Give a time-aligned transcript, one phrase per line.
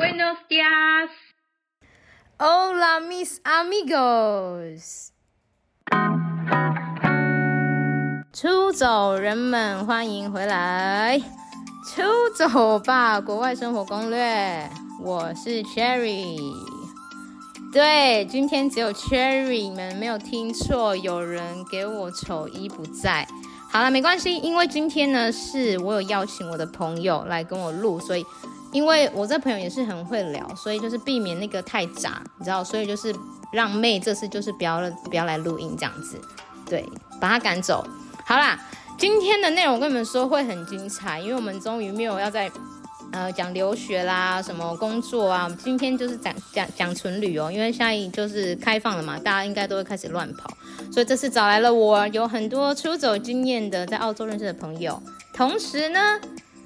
[0.00, 1.10] Buenos días.
[2.38, 5.10] Hola, mis amigos.
[8.32, 11.20] 出走人们，欢迎回来！
[11.84, 14.70] 出走吧，国外生活攻略。
[15.02, 16.38] 我是 Cherry。
[17.70, 23.28] 对，今天只有 Cherry 们没有听错，有人给我丑一不在。
[23.70, 28.24] 好了，没关系，因为今天呢，是我有邀请我的朋友来跟我录，所以。
[28.72, 33.12] 因为我这朋友也是很会聊，所以就是避免那个太杂，你知道，所以就是
[33.52, 36.16] 让妹这次就是不要不要来录音这样子，
[36.66, 36.88] 对，
[37.20, 37.84] 把他赶走。
[38.24, 38.56] 好啦，
[38.96, 42.48] 今天的内容跟你们说会很精彩，因为我们终于没有要在
[43.10, 50.48] 呃讲留学啦，什么工作啊，今天就是讲讲讲纯旅游，因为现在就是开放了嘛，大家应该都会开始乱跑，
[50.92, 55.02] 所以这次找来了我有很多出走经验的在澳洲认识的朋友，
[55.32, 56.20] 同时呢。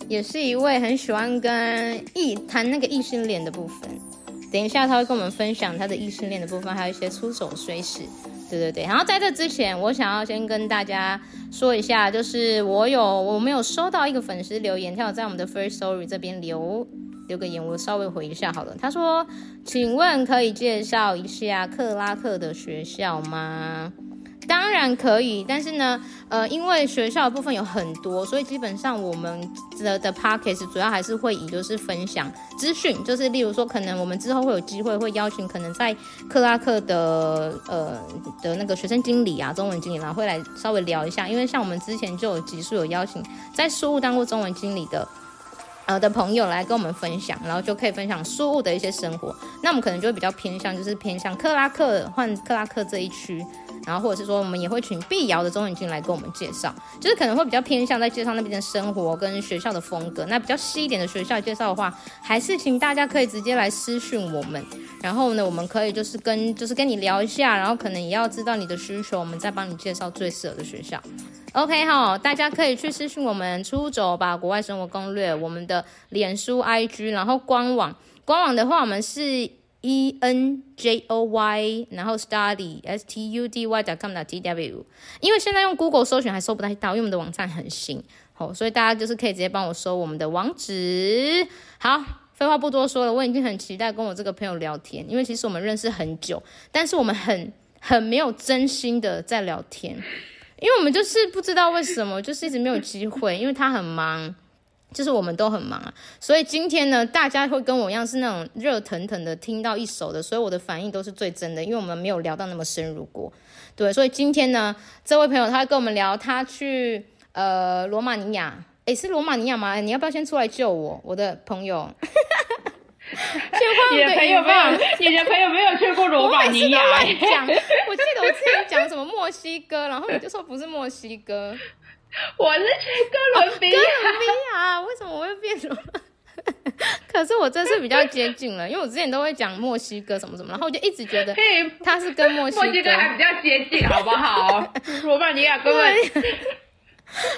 [0.09, 3.91] 也是一位很喜欢跟异谈那个异性恋的部分，
[4.53, 8.01] 等一下他会跟我们分享他的异性恋的部分，还有一些出走碎事，
[8.51, 8.85] 对对对。
[8.85, 11.21] 然后在这之前，我想要先跟大家
[11.51, 16.87] 说一下，就是我有我没有收到一个粉丝留言，他有在我们的 first story 这边留
[17.29, 18.77] 留个言，我稍微回一下好了。
[18.79, 19.27] 他说
[19.65, 23.93] ：“请问可以介绍一下克拉克的学校吗？”
[24.47, 35.97] 当然可以，但是呢，呃，因为学校的部分有很多，所以基本上我们的的 podcast 主要还是会以就是分享资讯，就是例如说，可能我们之后会有机会会邀请可能在
[36.29, 37.99] 克拉克的呃
[38.43, 43.23] 的那个学生经理啊，中文经理，然后会来稍微聊一下，因为像我们之前就有集数有邀请
[43.55, 45.07] 在书务当过中文经理的
[45.87, 53.45] 呃的朋友来跟我们分享，然后就可以分享书屋的一些生活，那我们可能就会比较偏向就是偏向克拉克换克拉克这一区。
[53.87, 60.25] 然后或者是说，我们也会请碧瑶的中文经理来跟我们介绍，就是可能会比较偏向在介绍那边的生活跟学校的风格。
[60.27, 64.65] 那比较细一点的学校介绍的话，还是请大家可以直接来私讯我们。
[65.03, 70.99] 然后呢，我们可以就是跟就是跟你聊一下，然后可能也要知道你的需求，我们再帮你介绍最适合的学校。
[71.53, 77.95] OK 哈，大家可以去私讯我们出走吧国外生活攻略，我们的脸书 IG，然后官网
[78.25, 79.51] 官网的话，我们是。
[79.87, 84.87] E N J O Y，然后 study S T U D Y dot com dot T W，
[85.21, 88.03] 因为现在用 Google 搜寻还搜不太到，因为我们的网站很新，
[88.33, 91.47] 好，所以大家就是可以直接帮我搜我们的网址。
[91.77, 92.03] 好，
[92.33, 99.95] 废话不多说了，我已经很期待跟我这个朋友聊天，因为其实我们认识很久，但是我们很很没有真心的在聊天，
[100.61, 104.35] 因为我们就是不知道为什么，就是一直没有机会，因为他很忙。
[104.95, 113.31] 就是我们都很忙啊，所以今天呢，大家会跟我一样是那种热腾腾的听到一首的，所以我的反应都是最真的，因为我们没有聊到那么深入过。
[113.77, 114.75] 对，所以今天呢，
[115.05, 119.75] 这位朋友他会跟我们聊他去呃罗马尼亚，诶，是罗马尼亚吗？
[119.81, 121.91] 你要不要先出来救我，我的朋友？
[123.93, 126.81] 你的朋友没有，你的朋友没有去过罗马尼亚。
[127.21, 131.55] 讲，我记得我之前讲什么墨西哥，然后你就说不是墨西哥。
[132.39, 135.77] 我是去哥伦比亚，哥伦比亚，为什么我会变什么？
[137.11, 141.35] 可是我这次比较接近了，因为我之前都会讲墨西哥什么什么，然后我就一直觉得
[141.83, 144.73] 他是跟墨西哥，墨西哥还比较接近，好不好？
[145.05, 145.97] 罗马尼亚根本。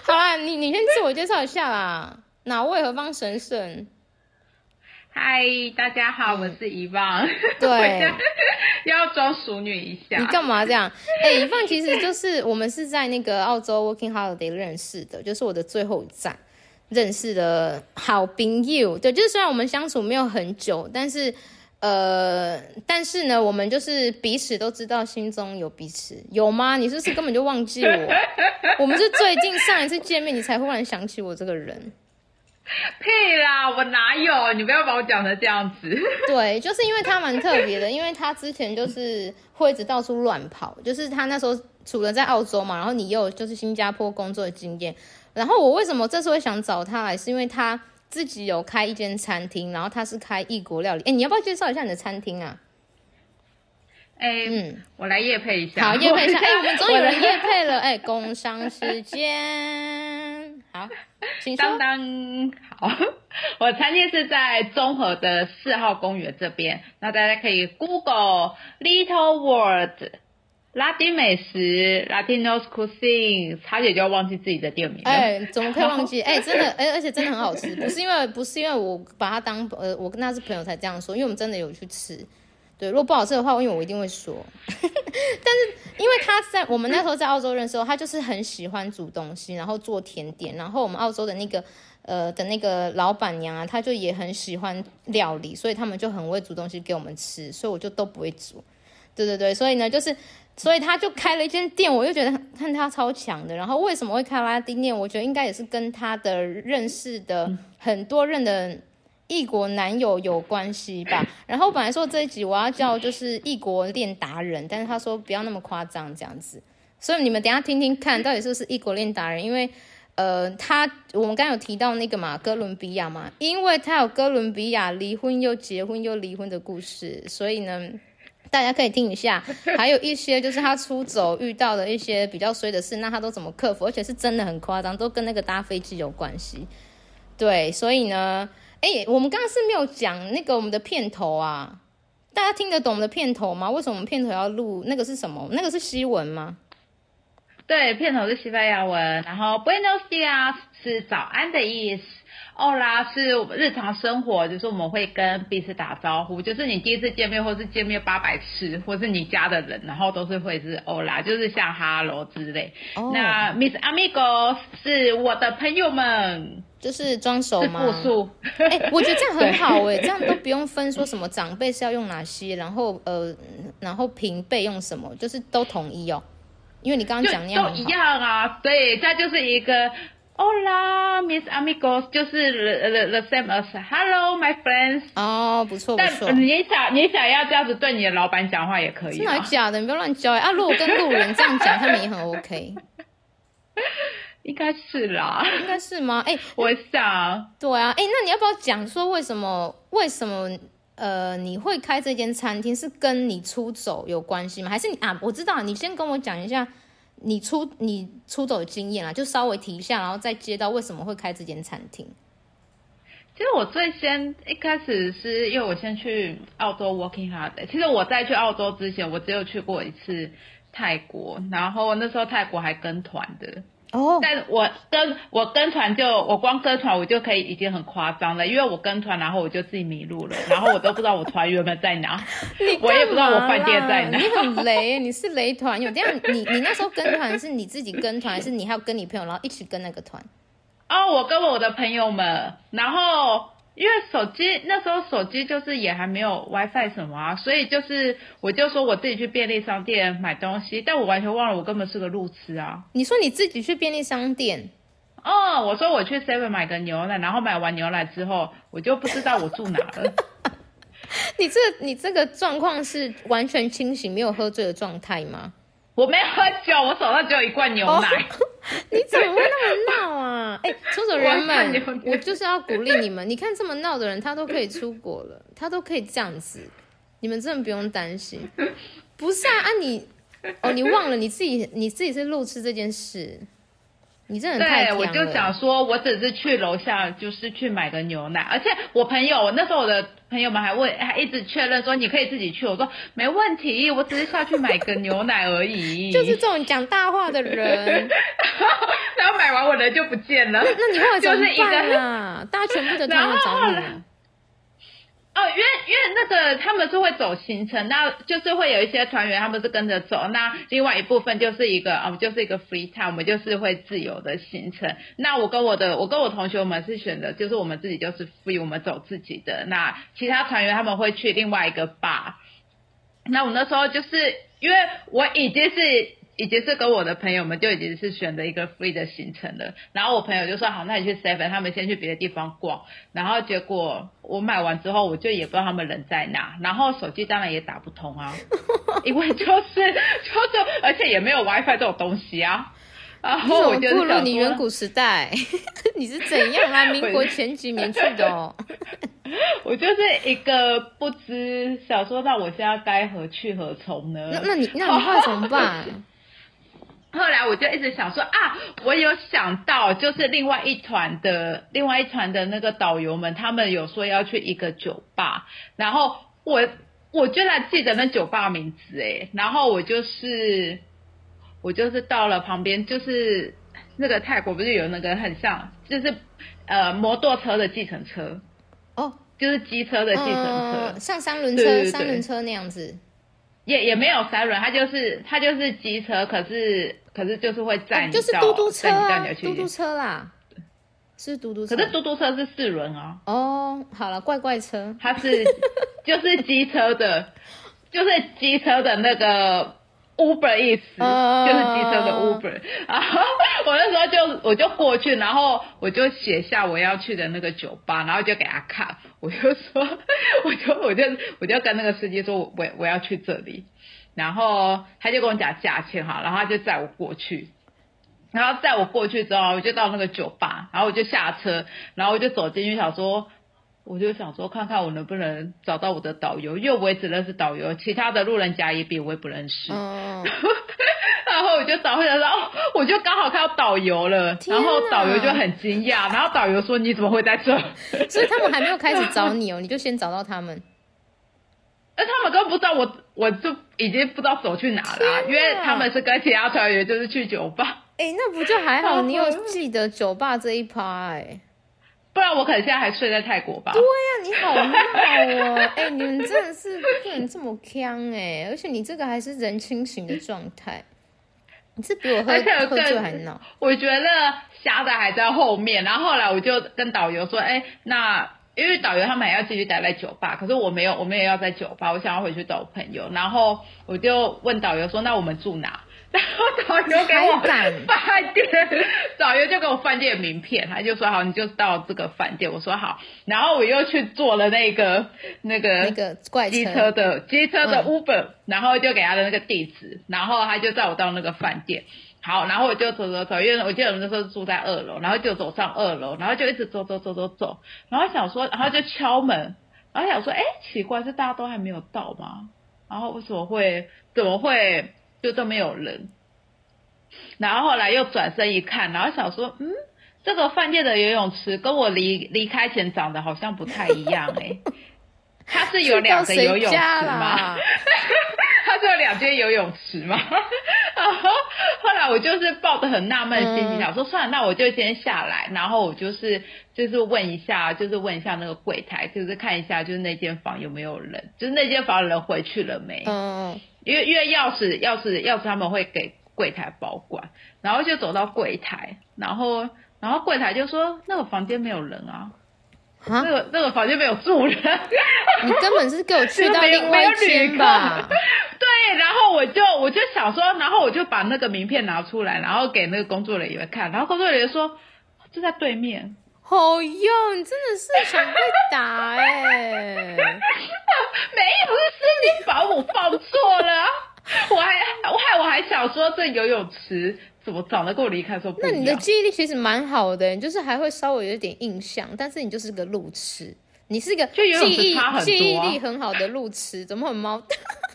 [0.03, 3.87] 好啦，你你先自我介绍一下啦，哪位何方神圣？
[5.19, 5.41] 嗨，
[5.75, 7.27] 大家好，我是伊芳。
[7.59, 8.07] 对。
[8.85, 10.93] 要装淑女一下，你干嘛这样？
[11.25, 16.39] 哎、欸，一放其实就是我们是在那个澳洲 Working Holiday 认识的，就是我的最后一站
[16.91, 18.99] 认识的好朋友。
[18.99, 21.35] 对，就是虽然我们相处没有很久，但是
[21.81, 26.77] 呃，但是呢，我们就是彼此都知道心中有彼此，有吗？
[26.77, 28.09] 你是不是根本就忘记我？
[28.79, 31.91] 我们是最近上一次见面，你才忽然想起我这个人。
[33.01, 34.53] 屁啦，我哪有？
[34.55, 35.97] 你不要把我讲成这样子。
[36.27, 44.95] 对，就是因为他蛮特别的，因为他之前就是会一直到处乱跑，就是他那时候除了在澳洲嘛，然后你又有就是新加坡工作的经验。
[45.33, 47.79] 然后我为什么这次会想找他来，是因为他
[48.09, 51.03] 自己有开一间餐厅，然后他是开异国料理。
[51.03, 52.59] 哎，你要不要介绍一下你的餐厅啊？
[54.19, 55.91] 哎，嗯，我来夜配一下。
[55.91, 56.39] 好，夜配一下。
[56.39, 57.79] 哎，我们终于有人夜配了。
[57.79, 60.06] 哎，工商时间，
[60.73, 60.89] 好。
[61.57, 62.91] 当当好，
[63.61, 70.13] 我餐厅是在中和的四号公园这边，那大家可以 Google Little World
[70.73, 75.03] 拉丁美食 Latinos Cuisine，差点就要忘记自己的店名。
[75.05, 76.21] 哎，怎么可以忘 记？
[76.23, 82.19] 哎，真的，哎，而且真的很好吃，不是因为不是因为我把它当呃，我跟他是朋友才这样说，因为我们真的有去吃。
[82.79, 84.37] 对，如果不好吃的话，因为我一定会说。
[84.69, 90.55] 但是因为他在我们那时候在澳洲认识，他就是很喜欢煮东西，然后做甜点。
[90.57, 91.65] 然后我们澳洲的那个
[92.03, 98.63] 呃的那个老板娘啊，她就也很喜欢料理，所以他们就很会煮东西给我们吃，所以我就都不会煮。
[99.15, 100.15] 对对对，所以呢，就是
[100.59, 103.57] 所以他就开了一间店，我就觉得看他超强的。
[103.57, 104.95] 然后为什么会开拉丁店？
[104.95, 108.77] 我觉得应该也是跟他的认识的很多认的
[109.29, 111.27] 异国男友有关系吧。
[111.47, 116.63] 然后本来说这一集我要叫就是异国恋达人，但是他说不要那么夸张这样子。
[116.99, 119.71] 所以你们等一下听听看到底是不是异国恋达人，因为。
[120.17, 127.91] 呃，他我们刚刚有提到那个嘛，哥伦比亚嘛，因为他有哥伦比亚离婚又结婚又离婚的故事，所以呢，
[128.49, 129.45] 大家可以听一下。
[129.77, 133.85] 还有一些就是他出走遇到的一些比较衰的事，那他都怎么克服？
[133.85, 136.67] 而且是真的很夸张，都跟那个搭飞机有关系。
[137.37, 138.49] 对，所以呢，
[138.87, 141.81] 哎，我们刚刚是没有讲那个我们的片头啊，
[142.33, 143.69] 大家听得懂我们的片头吗？
[143.69, 145.49] 为什么我们片头要录那个是什么？
[145.51, 146.57] 那个是西文吗？
[147.67, 150.55] 对，片头是西班牙文，然后 Buenos dias
[150.85, 152.05] 是早安的意思
[152.57, 162.73] ，Hola 是日常生活，就是我们会跟彼此打招呼，就是你第一次见面，或是见面八百次，或是你家的人，然后都是会是 Hola，就是像 Hello 之类。
[162.95, 163.13] Oh.
[163.13, 167.81] 那 Mis amigos 是我的朋友们，就是装熟吗？
[168.71, 173.35] 哎，我觉得这样很好哎，这样都不用分说什么长辈是要用哪些，然后呃，
[173.81, 176.23] 然后平辈用什么，就是都统一哦。
[176.83, 179.91] 因为你刚刚讲那样都一样啊，对，这就是一个
[180.37, 185.03] Hola, mis amigos，就是 the the same as Hello, my friends。
[185.17, 186.29] 哦，不错不错。
[186.29, 189.19] 但你想你想要这样子对你的老板讲话也可以。
[189.19, 189.81] 真的假的？
[189.81, 190.53] 你不要乱教啊！
[190.53, 192.75] 如果跟路人这样讲，他们也很 OK。
[194.47, 195.45] 应该是啦。
[195.61, 196.23] 应该是吗？
[196.27, 197.53] 哎，我想。
[197.59, 199.75] 对啊，哎，那你要不要讲说为什么？
[199.91, 200.49] 为什么？
[200.95, 204.71] 呃，你会开这间餐厅是跟你出走有关系吗？
[204.71, 205.19] 还是你啊？
[205.21, 206.67] 我知道，你先跟我讲一下
[207.17, 212.07] 你出你出走的经验啊，就稍微提一下，然后再接到为什么会开这间餐厅。
[213.37, 217.67] 其实我最先一开始是因为我先去澳洲 working holiday。
[217.71, 220.31] 其实我在去澳洲之前，我只有去过一次
[220.73, 223.63] 泰国，然后那时候泰国还跟团的。
[223.93, 232.23] 哦，但我跟我跟团就我光跟团我就可以已经很夸张了，因为我跟团，然后我就自己迷路了，然后我都不知道我团员们在哪，
[232.83, 234.19] 我也不知道我饭店在哪。
[234.19, 235.91] 你很雷， 你是雷团有。
[235.91, 240.23] 这样，你你那时候跟团是你自己跟团，还是你还要跟你朋友，然后一起跟那个团？
[240.89, 243.56] 哦，我跟我的朋友们，然后。
[243.77, 252.85] 因为手机那时候手机就是也还没有 WiFi 什么啊，所以就是我就说我自己去便利商店买东西，但我完全忘了我根本是个路痴啊。
[252.95, 254.71] 你说你自己去便利商店？
[255.23, 260.13] 哦，我说我去 Seven 买个牛奶，然后买完牛奶之后，我就不知道我住哪了。
[261.39, 265.53] 你这你这个状况是完全清醒没有喝醉的状态吗？
[265.97, 267.93] 我没喝酒，我手上只有一罐牛奶。
[267.93, 268.27] 哦、
[268.93, 270.61] 你怎么会那么闹啊？
[270.63, 273.29] 哎，出走人们，我就是要鼓励你们。
[273.29, 276.61] 你看这么闹的人，他都可以出国了，他都可以这样子，
[277.21, 278.49] 你们真的不用担心。
[279.17, 280.07] 不是啊，啊你
[280.61, 283.41] 哦，你忘了你自己，你自己是路痴这件事。
[284.29, 288.41] 你真的太对，我就想说，我只是去楼下，就是去买个牛奶。
[288.41, 292.67] 而且我朋友，那时候我的朋友们还问，还一直确认说你可以自己去。
[292.67, 296.11] 我说没问题，我只是下去买个牛奶而已。
[296.13, 298.09] 就是这种讲大话的人，
[299.17, 300.63] 然后买完我人就不见了。
[300.65, 302.45] 那那你后来怎么办啊？
[302.51, 303.83] 大家全部的都来找你了。
[305.37, 314.97] 哦，因为因为那个他们是会走行程，那就是会有一些团员他们是跟着走，那另外一部分就是一个啊，就是一个 free time，我们就是会自由的行程。
[315.19, 319.67] 那我跟我的我跟我同学我们是选择，就是我们自己就是 free，我们走自己的。
[319.67, 322.33] 那其他团员他们会去另外一个 bar。
[323.27, 324.77] 那我那时候就是因为
[325.13, 326.16] 我已经是。
[326.37, 338.35] 已经是跟我的朋友们就已经是选择一个 free 的行程了，然后我朋友就说好，那你去 seven，他们先去别的地方逛，然后结果我买完之后，我就也不知道他们人在哪，然后手机当然也打不通啊，
[339.05, 339.97] 因为就是就是，
[340.83, 342.73] 而且也没有 WiFi 这种东西啊，
[343.23, 345.31] 然后我就步入你远古时代，
[345.97, 346.85] 你是怎样啊？
[346.87, 348.55] 民国前几年去的哦。
[349.65, 354.31] 我就是一个不知想说，那我现在该何去何从呢？
[354.33, 355.85] 那那你那你会怎么办？
[357.17, 358.31] 后来我就一直想说啊，
[358.85, 365.47] 我有想到，就是另外一团的另外一团的那个导游们，他们有说要去一个酒吧，
[365.77, 366.69] 然后我
[367.13, 370.79] 我居然记得那酒吧名字诶，然后我就是
[371.63, 373.55] 我就是到了旁边，就是
[373.97, 376.15] 那个泰国不是有那个很像，就是
[376.67, 378.41] 呃摩托车的计程车？
[378.95, 382.99] 哦，就是机车的计程车，呃、像三轮车三轮车那样子。
[383.65, 390.31] 也也没有三轮，它就是它就是机车，可是可是就是会载你到，就是嘟嘟车啊，你嘟嘟车啦。
[391.19, 393.19] 是嘟嘟车，可是嘟嘟车是四轮哦。
[393.25, 395.47] 哦，好了，怪怪车，它是
[396.05, 397.33] 就是机车的，
[397.91, 399.77] 就是机车的那个
[400.19, 402.61] Uber 意思，uh, 就是机车的 Uber。
[402.87, 403.21] 然后
[403.65, 409.89] 我那时候就我就过去，然后我就写下我要去的那个酒吧，然后就给他看，我就说，
[410.45, 411.03] 我就我就
[411.39, 413.65] 我就跟那个司机说，我我要去这里，
[414.17, 417.51] 然后他就跟我讲价钱哈，然后他就载我过去。
[418.33, 423.29] 然后载我过去之后，我就到那个酒吧，然后我就下车，然后我就走进去，想说，
[423.85, 429.73] 我就想说，看看我能不能找到我的导游，因为我也只认识导游，其他的路人甲乙丙我也不认识。
[429.73, 430.25] 嗯。
[431.27, 437.59] 然后我就找回来，然后我就刚好看到导游了，然后导游就很惊讶，然后导游说：“你怎么会在这？”
[438.09, 440.63] 所以他们还没有开始找你哦， 你就先找到他们。
[441.97, 447.85] 而他们根本不知道我，我就已经不知道走去哪了，因为他们是跟其他团员就是去酒吧。
[447.97, 449.01] 哎、欸，那不就还好？
[449.01, 451.41] 你有记得酒吧这一趴哎，
[452.13, 453.73] 不然我可能现在还睡在泰国吧。
[453.73, 455.55] 对呀、啊，你好闹哦！
[455.77, 458.47] 哎、欸， 你们真的是不能这么锵哎！
[458.51, 460.85] 而且你这个还是人清醒的状态，
[461.75, 462.33] 你是比我喝
[462.69, 463.41] 喝酒还闹。
[463.59, 473.11] 我觉得瞎的还在后面，然后后来我就跟导游说：“哎、欸，那因为导游他们还要继续待在酒吧，可是我没有，我们也要在酒吧，我想要回去找朋友。
[473.13, 475.81] 然后我就问导游说：那我们住哪？”
[476.13, 477.73] 然后导游给我饭
[478.33, 478.47] 店，
[479.19, 482.51] 导游就给我饭店名片，他就说好，你就到这个饭店。
[482.51, 485.11] 我说好，然后我又去坐了那个
[485.43, 491.85] 那个那个怪机车的机车的 Uber，、嗯、然后就给他的那个地址，然后他就载我到那个饭店。
[492.27, 499.55] 好，然后我就走走走，因为我记得我那时候住在二楼，然后就走上二楼，然后就一直走走走走走，然后想说，然后就敲门，
[499.93, 502.49] 然后想说，哎，奇怪，是大家都还没有到吗？
[502.91, 504.93] 然后为什么会怎么会？
[505.23, 506.11] 就都没有人，
[507.39, 509.73] 然后后来又转身一看，然后想说，嗯，
[510.23, 514.59] 这个饭店的游泳池跟我离离开前长得好像不太一样哎、
[515.47, 516.77] 它是有两个游泳池
[517.07, 517.57] 吗？
[518.67, 520.19] 它是有两间游泳池吗？
[520.97, 521.31] 然后
[521.83, 526.43] 后来我就是抱着很纳闷的心情，想说算了，那我就先下来，然后我就是
[526.75, 533.05] 就是问一下，就是问一下那个柜台，就是看一下就是那间房有没有人，就是那间房的人回去了没？
[533.07, 533.61] 嗯。
[533.85, 537.31] 因为因为钥匙钥匙钥匙他们会给柜台保管，
[537.63, 539.69] 然后就走到柜台，然后
[540.01, 542.33] 然后柜台就说那个房间没有人啊，
[543.09, 544.81] 那个那个房间没有住人，
[545.45, 548.07] 你根本是给我去到 另外一间吧？
[548.59, 554.79] 对，然后我就我就想说，然后我就把那个名片拿出来，然后给那个工作人员看，然后工作人员说
[555.33, 556.17] 就在对面。
[556.43, 560.17] 好哟，你真的是想被打哎、欸！
[560.17, 560.31] 没有，
[561.91, 563.85] 是你把我放错了。
[564.51, 564.75] 我还
[565.13, 568.73] 我还我还想说，这游泳池怎么长得跟我离开的时候不一样？
[568.73, 573.55] 那你的记忆力其实蛮好的，你就是还会稍微有点印象，但是你就是个路痴，
[573.87, 577.41] 你是一个记忆、啊、记忆力很好的路痴，怎么很猫？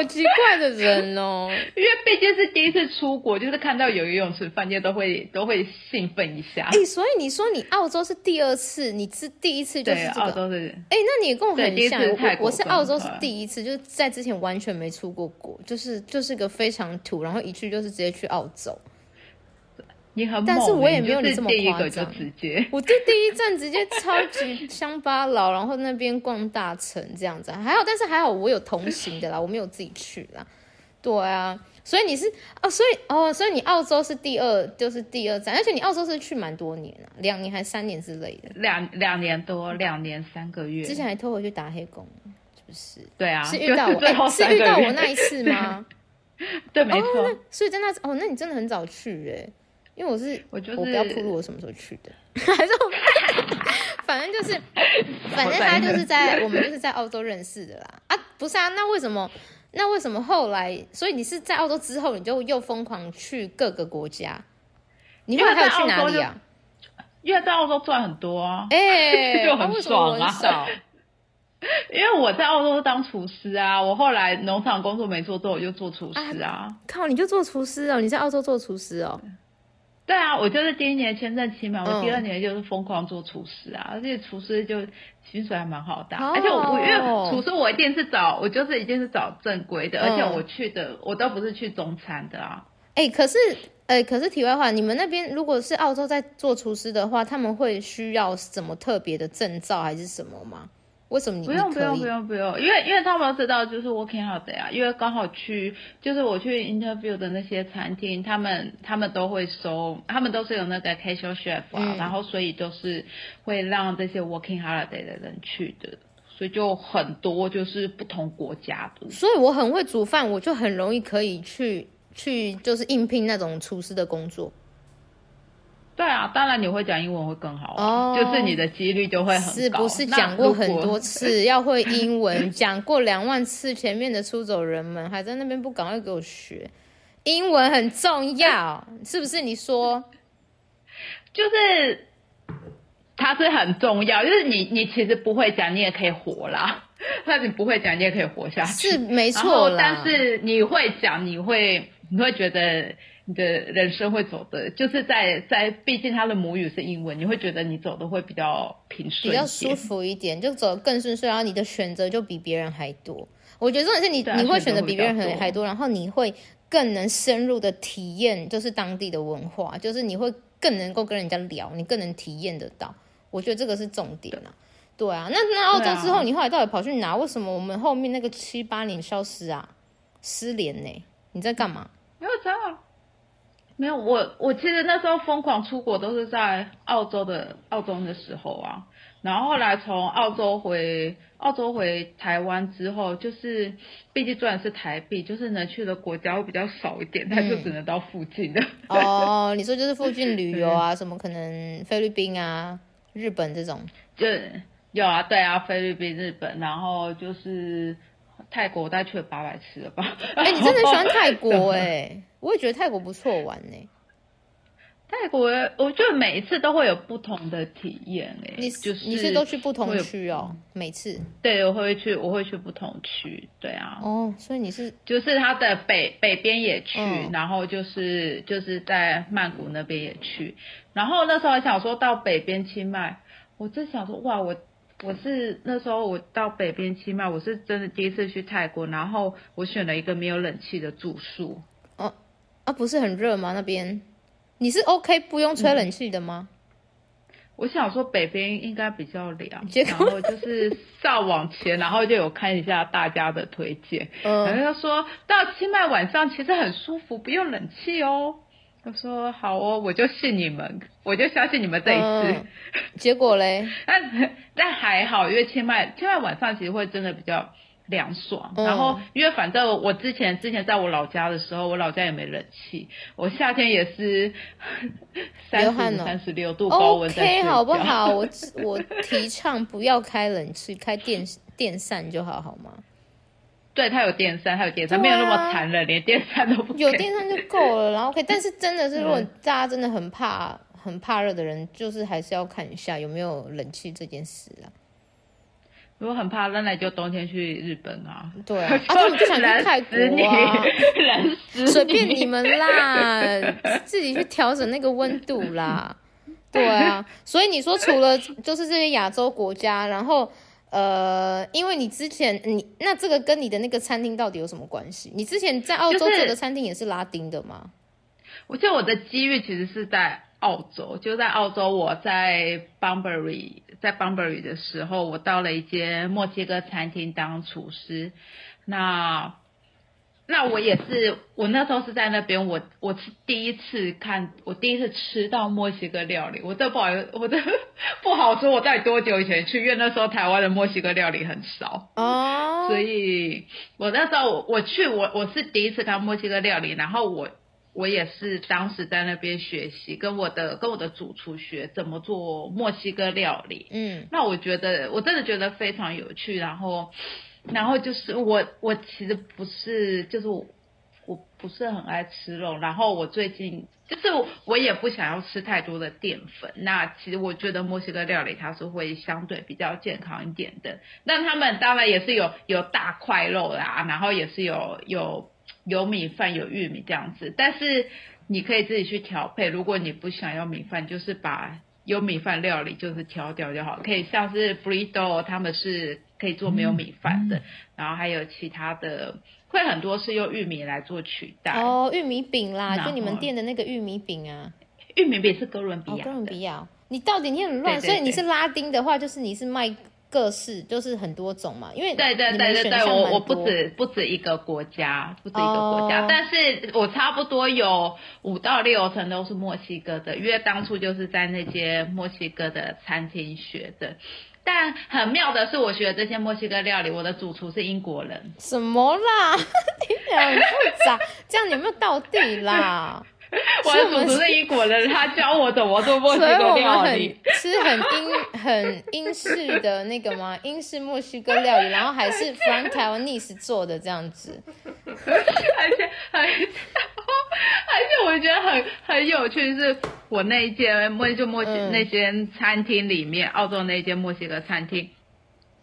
[0.00, 6.64] 好奇怪的人哦， 因为毕竟是第一次出国，就是看到有游泳池饭店都会都会兴奋一下。
[6.72, 10.20] 哎、欸，所以你说你澳洲是第二次，你是第一次就是这个？
[10.22, 10.68] 澳洲是。
[10.88, 12.02] 哎、欸，那你跟我很像，
[12.38, 18.76] 我我是澳洲是第一次，就是在之前完全没出过国，就是就是个非常土，然后一去就是直接去澳洲。
[20.14, 22.10] 你很，但是我也没有你这么夸张。
[22.12, 30.44] 直我就第一站直接超级乡巴佬，然后那边逛大城这样子，还好，但是还好我有同行的啦，我没有自己去啦。
[31.02, 40.84] 对啊，所以你是哦，所以哦，所以你澳洲是第二，就是第二站，而且你澳洲是去蛮多年啊，两年还三年之类的，两两年多，两年三个月。
[40.84, 42.06] 之前还偷回去打黑工，
[42.54, 43.08] 是不是？
[43.16, 45.86] 对啊，是遇到我，欸、是遇到我那一次吗？
[46.74, 47.38] 对，没错、哦。
[47.50, 49.48] 所以在那哦，那你真的很早去哎。
[50.00, 52.90] 因为我是，我就是我不要透露我什么时候去的， 还 是我
[54.04, 54.58] 反正就是，
[55.28, 57.84] 反正他就是在我们就是在澳洲认识的啦。
[58.06, 59.30] 啊，不是啊，那为什么？
[59.72, 60.82] 那为什么后来？
[60.90, 64.42] 所以你是在澳洲之后，你就又疯狂去各个国家？
[65.26, 66.34] 你后来还有去哪里啊？
[67.20, 70.66] 因为在澳洲赚很多啊，哎、欸， 就很爽啊。
[71.92, 76.76] 因为我在澳洲当厨师啊，我后来农场工作没做之后，我就做厨师啊，啊。
[76.86, 78.00] 靠，你就做厨师哦？
[78.00, 79.20] 你在澳洲做厨师哦？
[80.10, 84.80] 对啊，我就是第一年签证期嘛，我第二年就是疯狂做厨师啊，嗯、而且厨师就
[85.30, 92.64] 薪水还蛮好的，而且我我因为厨师我一定是找我就是一定是找正规的，而且我去的我都不是去中餐的啊。
[92.94, 93.38] 哎、欸，可是
[93.86, 100.68] 哎、欸，可是题外话，你们那边如果是澳洲在做厨师的话，他们会需要什么特别的证照还是什么吗？
[101.10, 102.60] 为什么你不用不用不用不用？
[102.60, 113.04] 因为因为他们知道就是 working holiday 啊，因为刚好去就是我去 interview 的那些餐厅，他们他们都会收，他们都是有那个 casual chef 啊，嗯、然后所以都是
[113.42, 115.98] 会让这些 working holiday 的人去的，
[116.28, 119.10] 所以就很多就是不同国家的。
[119.10, 124.52] 所以我很会煮饭，我就很容易可以去去就是应聘那种厨师的工作。
[126.00, 129.52] 对啊，当然你会讲英文会更好，哦，就是你的几率就会很高。
[129.52, 136.70] 是不是讲过很多次要会英文， 讲过两万次，前面的出走人们还在那边不赶快给我学，
[137.24, 139.42] 英文很重要，是不是？
[139.42, 140.02] 你说，
[141.34, 142.06] 就是
[143.18, 146.84] 它是很重要，就是你你其实不会讲，你也可以活啦。
[147.26, 149.76] 那你不会讲，你也可以活下去，是没错啦。
[149.78, 152.94] 但是你会讲，你会你会觉得。
[153.30, 163.28] 你的人生会走的，就是在在，毕竟他的母语是英文，你会觉得你走的会比较平顺，比较舒服一点，就走得更顺遂，然后你的选择就比别人还多。
[163.60, 166.34] 我觉得重点是你、啊、你会选择比别人还还多，然后你会
[166.68, 172.92] 更能深入的体验，就是当地的文化，就是你会更能够跟人家聊，你更能体验得到。
[173.30, 174.50] 我觉得这个是重点啊。
[174.96, 177.14] 对啊，那那澳洲之后，啊、你后来到底跑去哪？
[177.14, 179.76] 为什么我们后面那个七八年消失啊？
[180.20, 181.04] 失联呢？
[181.30, 181.88] 你在干嘛？
[182.18, 182.50] 没有找。
[183.80, 188.84] 没有我，我其实那时候疯狂出国都是在澳洲的澳洲的时候啊，
[189.22, 193.72] 然后后来从澳洲回澳洲回台湾之后，就是
[194.12, 198.62] 毕竟赚的是台币，就是能去的国家会比较少一点，那、嗯、就只能到附近的。
[198.90, 202.78] 哦，你说就是附近旅游啊， 什么可能菲律宾啊、
[203.14, 203.80] 日本这种，
[204.14, 204.26] 就
[204.92, 207.96] 有啊，对啊，菲律宾、日本，然后就是。
[208.50, 210.16] 泰国我大概去了八百次了吧？
[210.34, 212.22] 哎、欸，你真的喜欢泰国 哎、欸？
[212.40, 213.88] 我也觉得泰国不错玩呢、欸。
[215.08, 218.54] 泰国我觉得每一次都会有不同的体验诶、欸。
[218.58, 220.54] 你就是你是都去不同区哦？
[220.72, 221.20] 每次？
[221.42, 223.48] 对，我会去，我会去不同区。
[223.58, 223.98] 对啊。
[224.02, 230.56] 哦，所以你是就是它的北北边也去，嗯、然后就是就是在曼谷那边也去，
[230.92, 233.20] 然后那时候还想说到北边清迈，
[233.58, 234.56] 我真想说哇我。
[235.02, 241.62] 我是那时候我到北边清迈，我是真的第一次去泰国，然后我选了一个没有冷气的住宿。
[242.72, 243.52] 不是很热吗？
[243.52, 244.00] 那边
[244.58, 246.48] 你是 OK 不用吹冷气的吗？
[246.50, 246.56] 嗯，
[247.56, 258.36] 我想说北边应该比较凉，然后就是上网前， 然后就有看一下大家的推荐，嗯，然后就说到清迈晚上其实很舒服，不用冷气哦。
[258.82, 262.32] 他说好哦，我就信你们，我就相信你们这一次。
[262.32, 262.46] 嗯、
[262.96, 263.68] 结果嘞？
[263.84, 267.52] 但但还好，因为清迈清迈晚上其实会真的比较
[267.90, 268.54] 凉爽。
[268.56, 274.32] 嗯、然后因为反正我之前之前在我老家的时候，我老家也没冷气，我夏天也是
[275.50, 277.22] 三十五三十六度高温在。
[277.22, 278.08] OK 好不好？
[278.14, 278.26] 我
[278.64, 281.24] 我提倡不要开冷气，开电
[281.56, 282.72] 电扇就好，好吗？
[283.72, 286.74] 对，它有电扇，它有电扇，啊、没有那么残忍，连电扇都不。
[286.76, 288.24] 有电扇就够了，然后可以。
[288.28, 294.66] 但是真的是，如果大家真的很怕、很怕热的人，就是还是要看一下有没有冷气这件事啊。
[296.00, 298.28] 如果很怕热，那就冬天去日本啊。
[298.44, 300.64] 对啊， 啊，他们就想去泰国啊，
[301.70, 303.22] 随便你们啦，
[303.86, 305.94] 自己去调整那个温度啦。
[306.50, 310.30] 对啊，所以你说除了就是这些亚洲国家，然后。
[310.72, 315.10] 呃，因为你之前你那这个跟你的那个餐厅到底有什么关系？
[315.16, 317.72] 你之前在澳洲做的餐厅也是拉丁的吗？
[318.46, 328.12] 我觉得我的机遇其实是在澳洲，就在澳洲，我在 Bunbury，在 Bunbury 的时候，我到了一间墨西哥餐厅当厨师，
[328.66, 329.34] 那。
[330.32, 337.36] 那我也是，我那时候是在那边，我我是第一次看，我第一次吃到墨西哥料理，我这不好意思，我这
[338.04, 347.28] 不好说，我在多久以前去，因为那时候台湾的墨西哥料理很少哦，所以我那时候我，我去，我我是第一次看墨西哥料理，然后我
[347.72, 356.90] 我也是当时在那边学习，跟我的跟我的主厨学怎么做墨西哥料理，嗯，那我觉得我真的觉得非常有趣，然后。
[357.50, 360.44] 然后就是我，我其实不是，就是我，
[361.06, 362.58] 我不是很爱吃肉。
[362.58, 366.52] 然后我最近就是我，我也不想要吃太多的淀粉。
[366.56, 370.80] 那其实我觉得墨西哥料理它是会相对比较健康一点的。
[371.04, 375.30] 那他们当然也是有有大块肉啦，然后也是有有
[375.64, 377.34] 有米饭、有玉米这样子。
[377.36, 377.86] 但是
[378.26, 379.48] 你可以自己去调配。
[379.48, 383.80] 如果你不想要米饭，就是把有米饭料理就是挑掉就好。
[383.82, 386.00] 可以像是 burrito 他们是。
[386.20, 387.40] 可以做没有米饭的，
[387.76, 391.52] 然后还有其他的，会很多是用玉米来做取代。
[391.52, 394.52] 哦，玉米饼啦，就你们店的那个玉米饼啊。
[394.96, 396.04] 玉米饼是哥伦比亚、哦。
[396.04, 399.74] 哥伦比亚，你到底你很乱，对对对，所以你是拉丁的话，就是你是卖
[400.10, 401.70] 各式，就是很多种嘛。
[401.74, 413.96] 因为对对对对对，我我不止不止一个国家，不止一个国家，哦、但是我差不多有五到六成都是墨西哥的，因为当初就是在那些墨西哥的餐厅学的。
[414.42, 418.32] 但很妙的是，我学的这些墨西哥料理，我的主厨是英国人。
[418.38, 419.36] 什么啦？
[419.86, 420.46] 听起来很复
[420.84, 423.04] 杂，这样有没有道地啦？
[423.64, 430.38] 我的主厨是英国人，他教我怎么做墨西哥料理，吃很英很英式的那个吗？
[430.42, 434.42] 英式墨西哥料理，然后还是 from Taiwanese 做的这样子，
[434.86, 436.28] 而且还。
[437.72, 439.76] 而且我觉得很很有趣，是
[440.08, 444.90] 我那一间墨就墨西那间餐厅里面，嗯、澳洲那间墨西哥餐厅，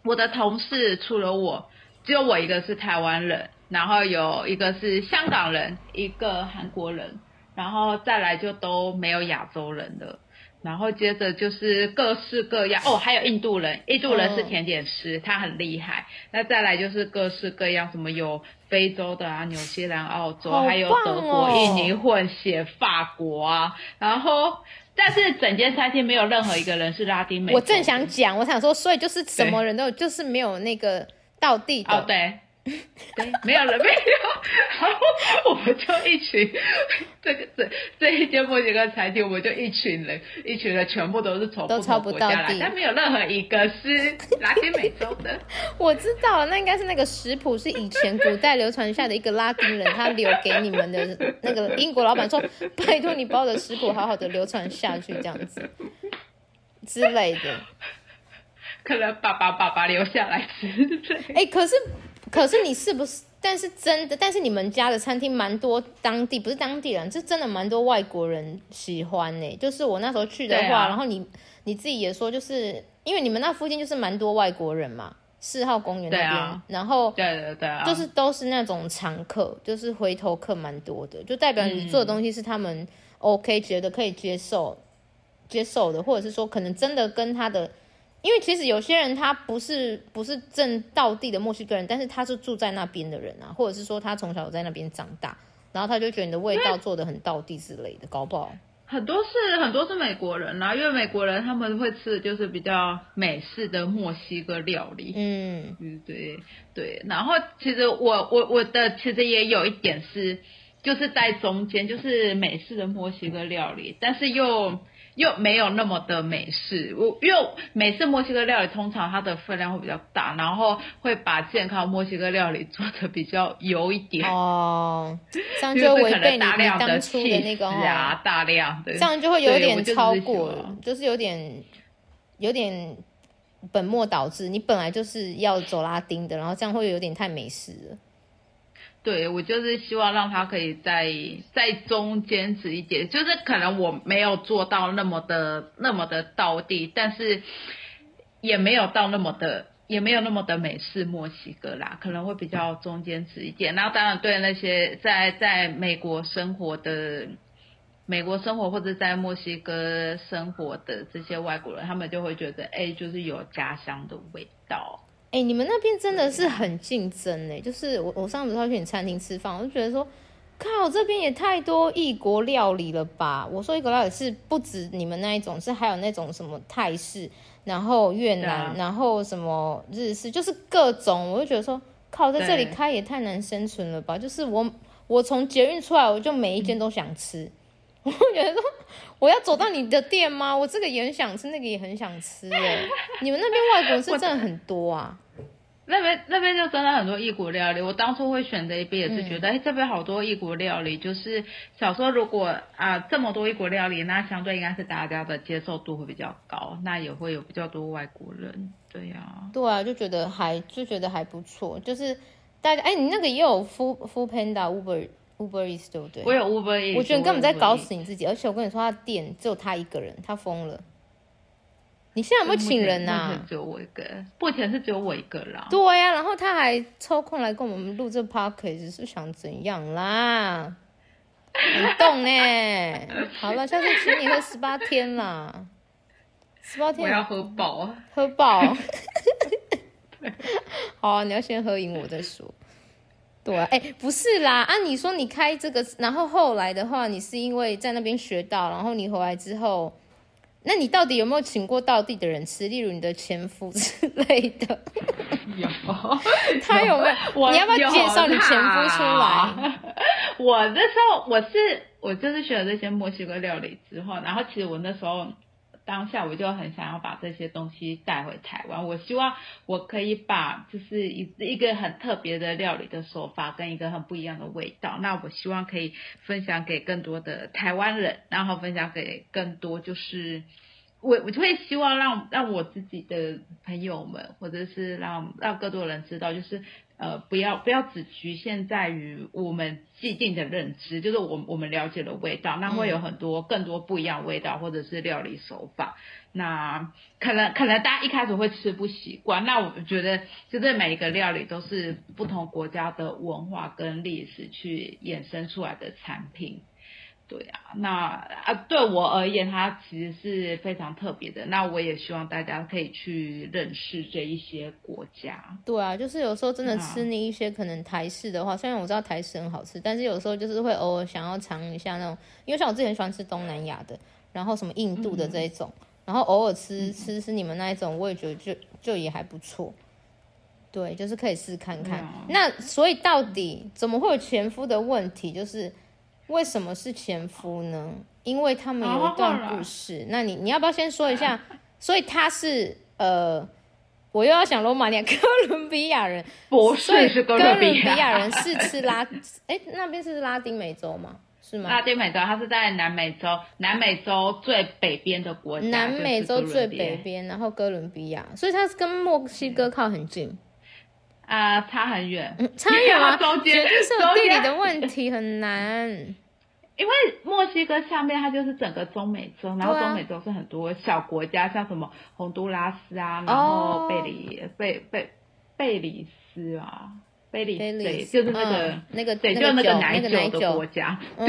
[0.04, 1.70] 我的同事除了我，
[2.04, 7.20] 只有我一个是台湾人，然后有一个是香港人，一个韩国人，
[7.58, 10.20] 然后再来就都没有亚洲人了。
[10.62, 16.06] 然后接着就是各式各样哦，还有印度人，印度人是甜点师，嗯、他很厉害。
[16.30, 23.76] 那再来就是各式各样，什么有非洲的啊，纽西兰、澳洲，哦、还有德国、印尼混血、法国啊。
[23.98, 24.58] 然后，
[24.94, 27.52] 但是整间餐厅没有任何一个人是拉丁美。
[27.52, 31.06] 我正想讲，我想说，所以就是什么人都有，就是没有那个
[31.40, 31.92] 到地的。
[31.92, 32.38] 哦，对。
[33.16, 33.92] 对， 没有了，没有。
[34.80, 36.50] 然后我们就一群，
[37.22, 45.38] 这个这这一间墨西哥餐厅，我们就一群人，一群人全部都是从不同国家来，但没有任何一个是拉丁美洲的。
[45.78, 52.42] 我知道，那应该是那个食谱是以前古代流传下的一个拉丁人，他留给你们的那个英国老板说
[52.76, 55.68] ：“拜托你把我的食谱好好的流传下去，这样子
[56.86, 57.60] 之类的。”
[58.84, 61.16] 可能爸爸爸爸留下来之类。
[61.34, 61.74] 哎、欸，可是。
[62.30, 63.22] 可是你是不是？
[63.40, 69.56] 但是真的，但是你们家的餐厅蛮多当地，不是当地人，是真的蛮多外国人喜欢呢。
[69.60, 71.24] 就是我那时候去的话，啊、然后你
[71.62, 82.84] 你自己也说，就是因为你们那附近就是蛮多外国人嘛，四号公园那边，啊、然后对对对，就是都是那种常客，就是回头客蛮多的，就代表你做的东西是他们
[83.18, 84.76] OK 觉得可以接受
[85.48, 87.70] 接受的，或者是说可能真的跟他的。
[88.20, 95.38] 因为其实有些人他不是不是正道地的墨西哥人，但是他是住在那边的人啊，或者是说他从小在那边长大，
[95.72, 98.52] 然后他就觉得你的味道做的很道地之类的，搞不好
[98.86, 106.40] 很多是很多是美国人啊，因为美国人他们会吃的就是比较美式的墨西哥料理，嗯嗯对
[106.74, 110.40] 对，然后其实我我我的其实也有一点是
[110.82, 114.80] 就是在中间，就是美式的墨西哥料理，但是又。
[115.18, 124.24] 又没有那么的美式，我因为美式墨西哥料理通常它的分量会比较大，然后会把健康墨西哥料理做的比较油一点。
[124.30, 125.18] 哦，
[125.60, 126.38] 这样就违背你
[126.78, 131.64] 当初的那个啊，大量的，这样就会有点超过了，就，就是有点
[132.38, 132.96] 有点
[133.72, 137.98] 本末倒置，你本来就是要走拉丁的，然后这样会有点太美式了。
[139.04, 141.14] 对，我就是希望让他可以在
[141.54, 147.42] 在中间值一点，就是可能我没有做到那么的那么的道地，但是
[148.40, 153.74] 也没有到那么的也没有那么的美式墨西哥啦，可能会比较中间值一点。
[153.74, 157.28] 然后当然对那些在在美国生活的
[158.04, 165.07] 美国生活或者在墨西哥生活的这些外国人，他们就会觉得哎，就是有家乡的味道。
[165.30, 167.60] 哎、欸，你们那边真的是很竞争哎、欸！
[167.60, 170.06] 就是我，我上次要去你餐厅吃饭，我就觉得说，
[170.58, 173.46] 靠，这边也太多异国料理了吧？
[173.52, 177.30] 我说异国料理是不止你们那一种，是还有那种什么泰式，
[177.64, 181.30] 然后越南，啊、然后什么日式，就是各种。
[181.30, 181.78] 我就觉得说，
[182.10, 184.16] 靠，在这里开也太难生存了吧？
[184.16, 184.66] 就是我，
[185.06, 187.44] 我从捷运出来，我就每一间都想吃。
[187.44, 187.52] 嗯
[188.08, 188.62] 我觉得说，
[189.18, 190.56] 我要走到你的店吗？
[190.56, 192.84] 我这个也很想吃，那个也很想吃哎。
[193.20, 195.18] 你们那边外国人是真的很多啊？
[195.90, 197.80] 那边那边就真的很多异国料理。
[197.80, 200.98] 我当初会选择一边也是觉得，哎、嗯，这边好多异国料理。
[200.98, 201.42] 就是
[201.78, 208.74] 小时候如果啊、呃、这么多异国料理，那相对应该是大家的接受度会比较高，那也会有比较多外国人。
[208.92, 211.80] 对呀、啊，对啊，就觉得还就觉得还不错。
[211.80, 212.14] 就是
[212.60, 215.08] 大家哎，你那个也有 Food Food Panda Uber。
[215.38, 216.22] Uber Eats 对不对？
[216.24, 218.26] 我有 Uber Eats，我觉得你根本在搞死你自己。
[218.26, 220.78] 而且我跟你说，他店只有他一个人，他疯了。
[222.14, 223.44] 你现在有没有请人呐、啊？
[223.46, 224.02] 只有我一个，
[224.40, 225.68] 目前是只有我一个啦。
[225.70, 230.74] 对呀、啊，然后他还抽空来跟我们录这 podcast，是想怎样啦？
[231.54, 232.30] 很动呢。
[233.38, 235.66] 好了，下次请你喝十八天啦。
[236.60, 238.62] 十八天我要喝饱，喝饱。
[241.00, 242.52] 好啊，你要先喝赢我再说。
[243.48, 249.90] 对，哎，不是啦，啊，你说你开这个，然后后来的话，你是因为在那边学到，然后你回来之后，
[250.64, 252.68] 那你到底有没有请过道地的人吃？
[252.68, 254.78] 例如你的前夫之类的？
[255.56, 255.66] 有，
[256.62, 257.14] 他有没有？
[257.40, 259.78] 我你要不要介绍你前夫出来？
[260.36, 265.26] 我那时候我是我就是学了这些墨西哥料理之后，然后其实我那时候。
[265.88, 275.94] 当下我就很想要把这些东西带回台湾，我希望我可以把就是一一个很特别的料理的手法跟一个很不一样的味道，那我希望可以
[276.26, 280.42] 分享给更多的台湾人，然后分享给更多就是
[281.00, 286.62] 我我就会希望让让我自己的朋友们，或者是让让更多人知道，就是。
[286.98, 295.96] 呃，不要不要只局限在于我们既定的认知，就是我我们了解的味道，那会有很多更多不一样味道，或者是料理手法。
[296.32, 306.62] 那可能可能大家一开始会吃不习惯，那我觉得就是每一个料理都是不同国家的文化跟历史去衍生出来的产品。
[307.28, 307.90] 对啊，那
[308.46, 311.44] 啊对我而言，它其实是非常特别的。
[311.44, 315.44] 那我也希望大家可以去认识这一些国家。
[315.62, 323.98] 对啊，就是有时候真的吃你一些可能台式的话，虽然我知道台式很好吃，但是有时候就是会偶尔想要尝一下那种，因为像我之前喜欢吃东南亚的，
[324.32, 329.74] 然后什么印度的这一种，嗯、然后偶尔吃吃吃你们那一种，我也觉得就就也还不错。
[330.72, 332.00] 对，就是可以试看看。
[332.00, 335.30] 嗯、那所以到底怎么会有前夫的问题？
[335.30, 335.70] 就是。
[336.28, 337.92] 为什么是前夫呢？
[338.22, 340.06] 因为他们有一段故事。
[340.08, 341.38] 那你你要不要先说一下？
[341.80, 343.48] 所以他是呃，
[344.12, 345.14] 我又要想罗马尼亚哥
[345.48, 349.06] 伦比亚人，不是是哥伦比亚人是吃拉，
[349.46, 351.16] 哎，那边是拉丁美洲吗？
[351.40, 351.70] 是吗？
[351.70, 355.68] 拉丁美洲，它是在南美洲，南美洲最北边的国家。
[355.68, 360.36] 南美洲最北边，然后哥伦比亚，所以它是跟墨西哥靠很近。
[361.28, 363.16] 啊、呃，差很远，嗯、差远啊！
[363.20, 365.88] 中间就是有地理的问题，很难。
[366.78, 366.92] 因为
[367.24, 375.10] 墨西哥下面它就是整个中美洲，然后中美洲是很多小国家，啊、像什么洪都拉斯啊，然后贝里贝贝
[375.56, 376.92] 贝里斯啊，
[377.30, 381.26] 贝里对，就是那个、嗯、那个对，就那个奶酒的国家，对，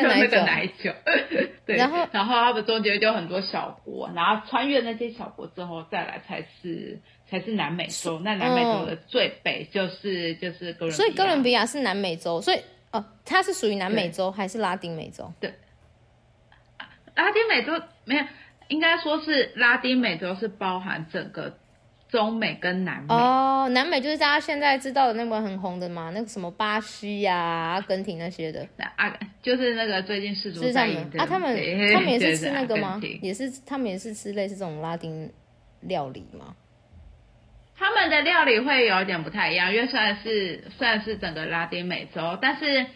[0.00, 0.92] 就那个奶酒。
[1.66, 7.00] 对，然后然后他们中间就很多小国，然后穿越那些小国之后再来才是。
[7.32, 15.32] 才是南美洲，那南美洲的最北就是、嗯、就是哥伦比亚，所以哥伦比亚是南美洲，所以哦，它是属于南美洲还是拉丁美洲？
[15.40, 15.54] 对，
[17.16, 17.72] 拉丁美洲
[18.04, 18.24] 没有，
[18.68, 21.56] 应该说是拉丁美洲是包含整个
[22.10, 23.14] 中美跟南美。
[23.14, 28.68] 哦，南美就是大家现在知道的那个很红的嘛，那个什么巴西呀、啊、阿根廷那些的。
[28.96, 31.56] 啊，就是那个最近世足赛的啊，他们
[31.94, 33.00] 他们也是吃那个吗？
[33.22, 35.32] 也是他们也是吃类似这种拉丁
[35.80, 36.54] 料理吗？
[37.82, 42.86] 他们的料理会有点不太一样，因为算是算是整个拉丁美洲，但是